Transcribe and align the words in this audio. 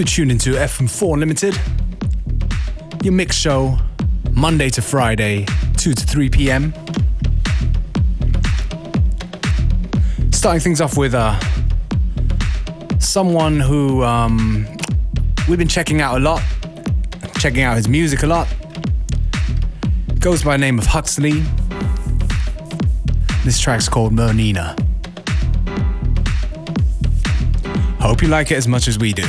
You're 0.00 0.06
tuned 0.06 0.32
into 0.32 0.52
FM4 0.52 1.18
Limited, 1.18 1.60
your 3.04 3.12
mix 3.12 3.36
show, 3.36 3.76
Monday 4.30 4.70
to 4.70 4.80
Friday, 4.80 5.44
2 5.76 5.92
to 5.92 6.06
3 6.06 6.30
p.m. 6.30 6.72
Starting 10.32 10.60
things 10.62 10.80
off 10.80 10.96
with 10.96 11.12
uh, 11.12 11.38
someone 12.98 13.60
who 13.60 14.02
um, 14.02 14.66
we've 15.50 15.58
been 15.58 15.68
checking 15.68 16.00
out 16.00 16.16
a 16.16 16.20
lot, 16.20 16.42
checking 17.38 17.60
out 17.60 17.76
his 17.76 17.86
music 17.86 18.22
a 18.22 18.26
lot. 18.26 18.48
Goes 20.18 20.42
by 20.42 20.56
the 20.56 20.60
name 20.62 20.78
of 20.78 20.86
Huxley. 20.86 21.42
This 23.44 23.60
track's 23.60 23.86
called 23.86 24.14
Mernina. 24.14 24.80
Hope 28.00 28.22
you 28.22 28.28
like 28.28 28.50
it 28.50 28.56
as 28.56 28.66
much 28.66 28.88
as 28.88 28.98
we 28.98 29.12
do. 29.12 29.28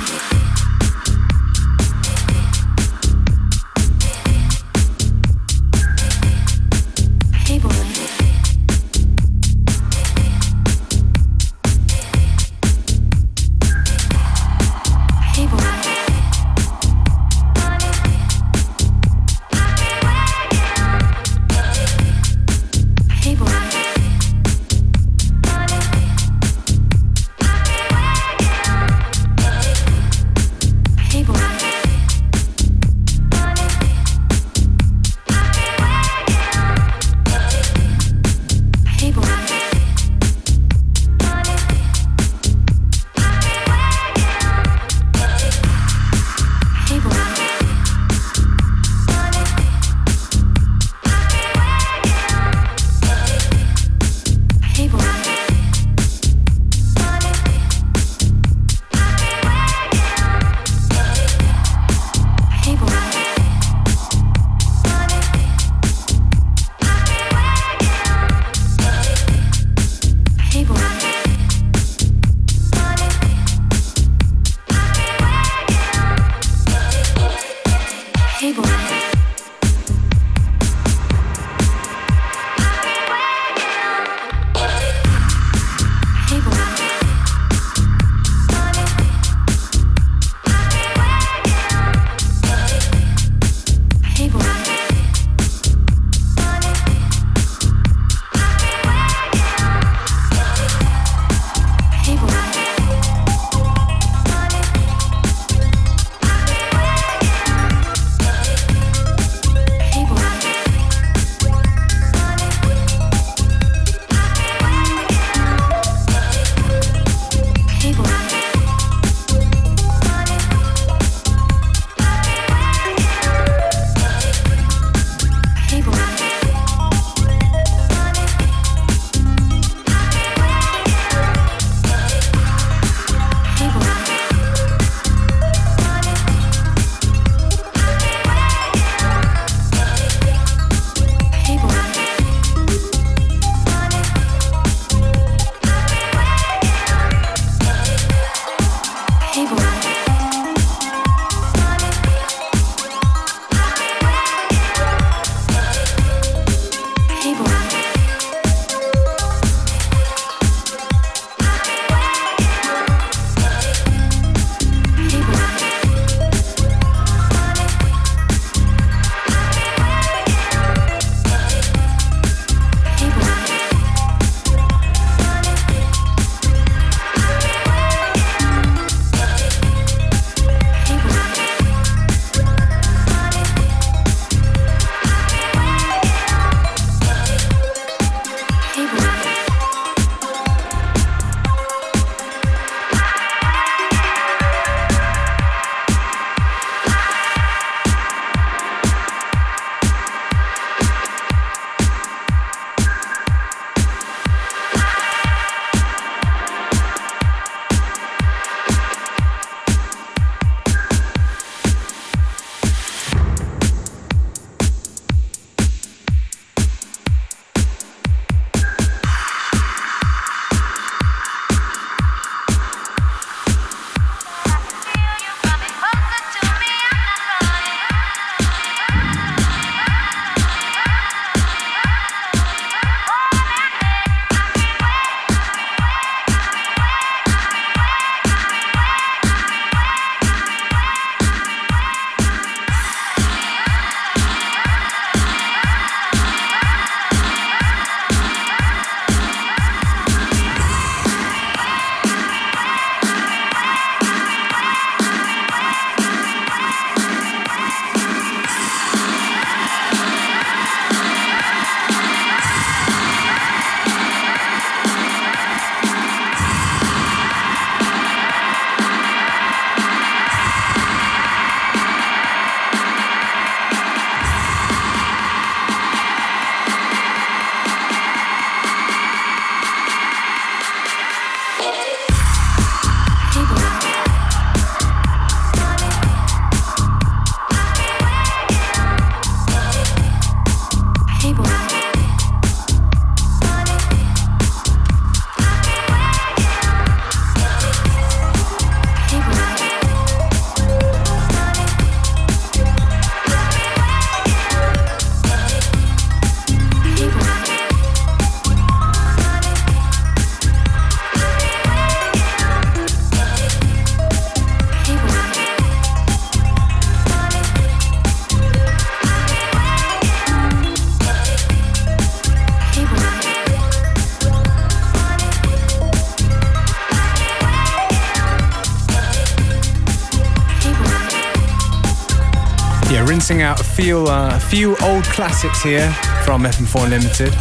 Out 333.39 333.61
a 333.61 333.63
few, 333.63 334.07
uh, 334.07 334.31
a 334.33 334.39
few 334.39 334.75
old 334.83 335.05
classics 335.05 335.63
here 335.63 335.89
from 336.25 336.43
FM4 336.43 336.89
Limited. 336.89 337.33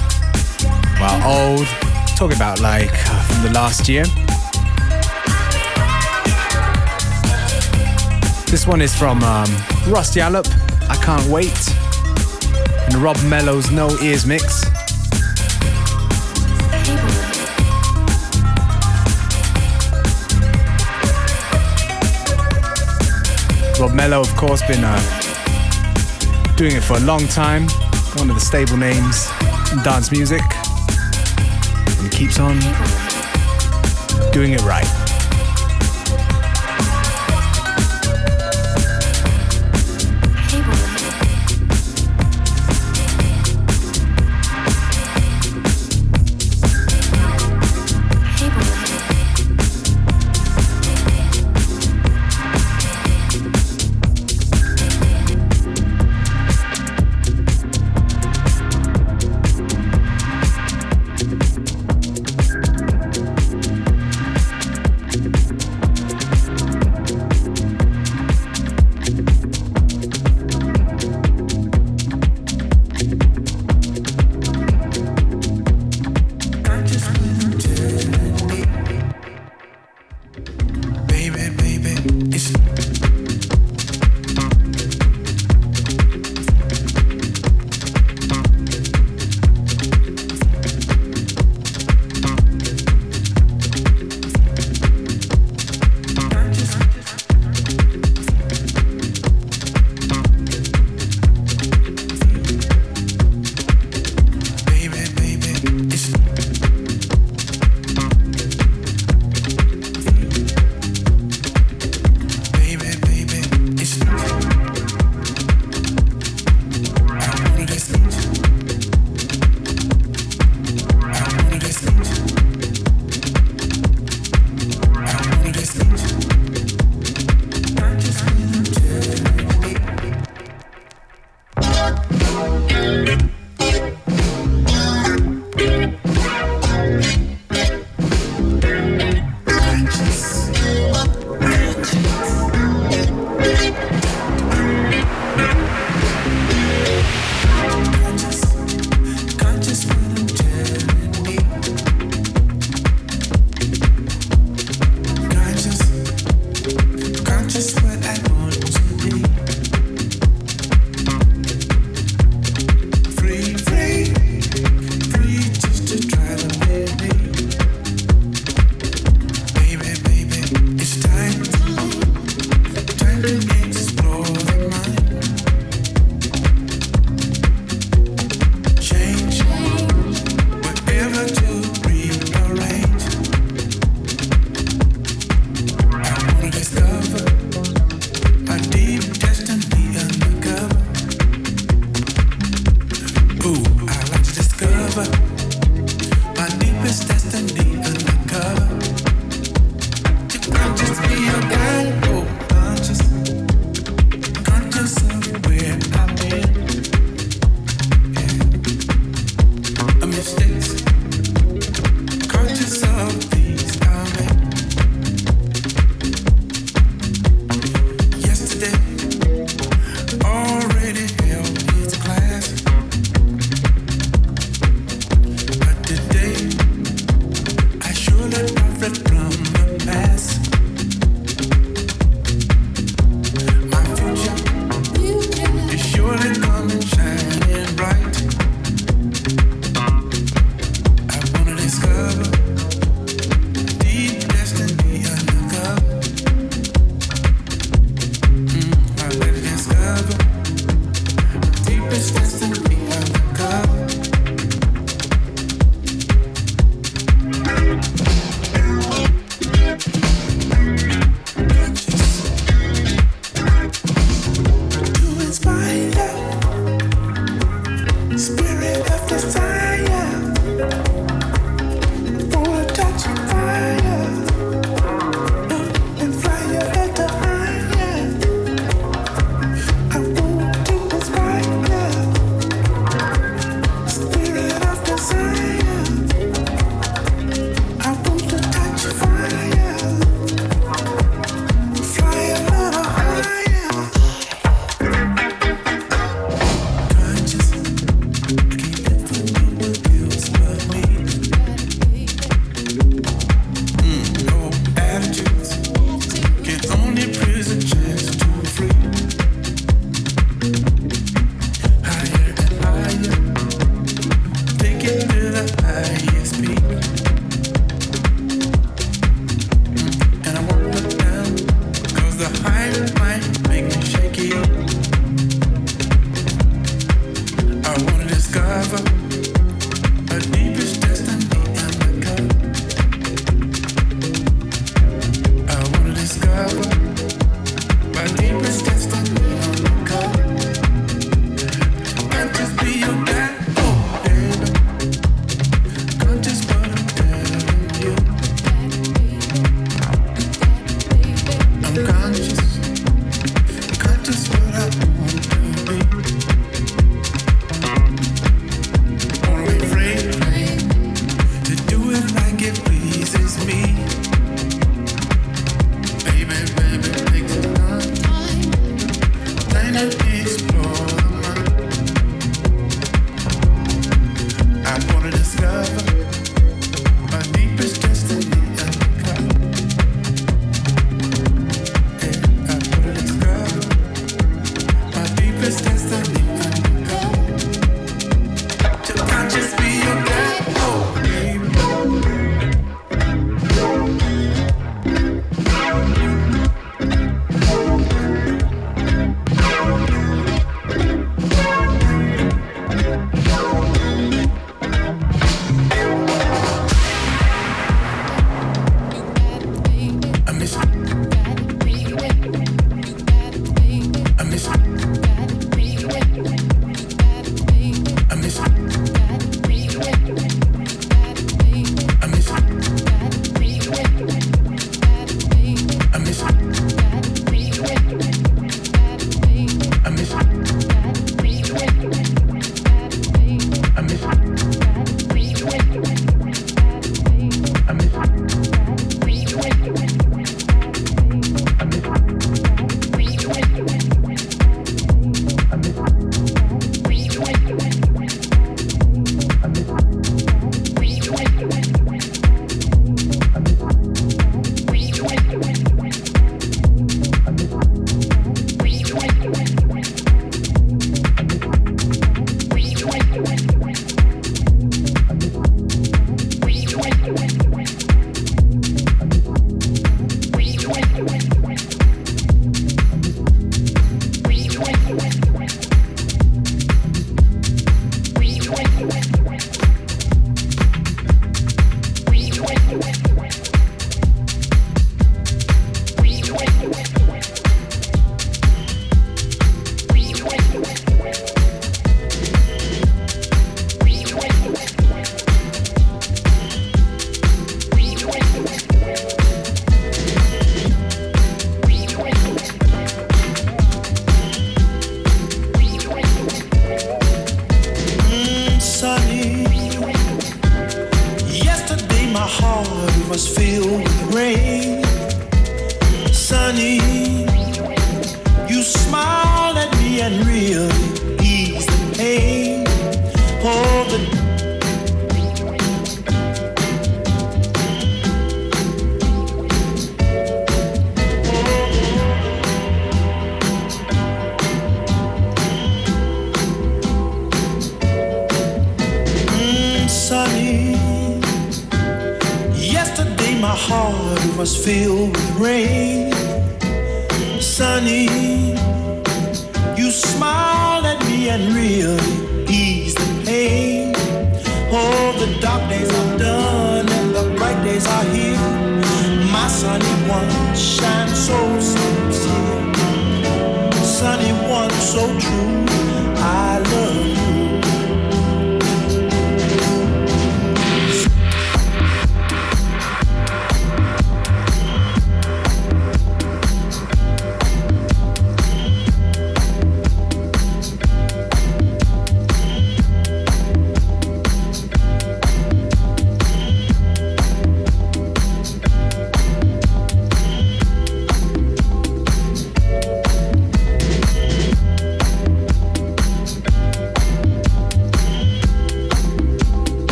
Well, 1.01 1.57
old, 1.57 1.67
talking 2.17 2.37
about 2.37 2.61
like 2.61 2.93
uh, 2.93 3.23
from 3.23 3.43
the 3.43 3.51
last 3.51 3.89
year. 3.89 4.05
This 8.47 8.67
one 8.67 8.81
is 8.81 8.95
from 8.95 9.25
um, 9.25 9.51
Russ 9.89 10.17
I 10.17 10.97
Can't 11.03 11.27
Wait, 11.27 11.75
and 12.87 12.97
Rob 12.97 13.17
Mello's 13.25 13.73
No 13.73 13.89
Ears 14.01 14.27
mix. 14.27 14.65
Rob 23.81 23.95
Mello, 23.95 24.21
of 24.21 24.37
course, 24.37 24.61
been 24.69 24.85
uh, 24.85 25.30
doing 26.61 26.77
it 26.77 26.85
for 26.85 26.99
a 26.99 27.01
long 27.01 27.27
time. 27.29 27.67
One 28.17 28.29
of 28.29 28.35
the 28.35 28.41
stable 28.41 28.77
names 28.77 29.31
in 29.73 29.83
dance 29.83 30.13
music. 30.13 30.43
And 32.01 32.13
keeps 32.13 32.39
on 32.39 32.61
doing 34.31 34.53
it 34.53 34.61
right. 34.61 35.00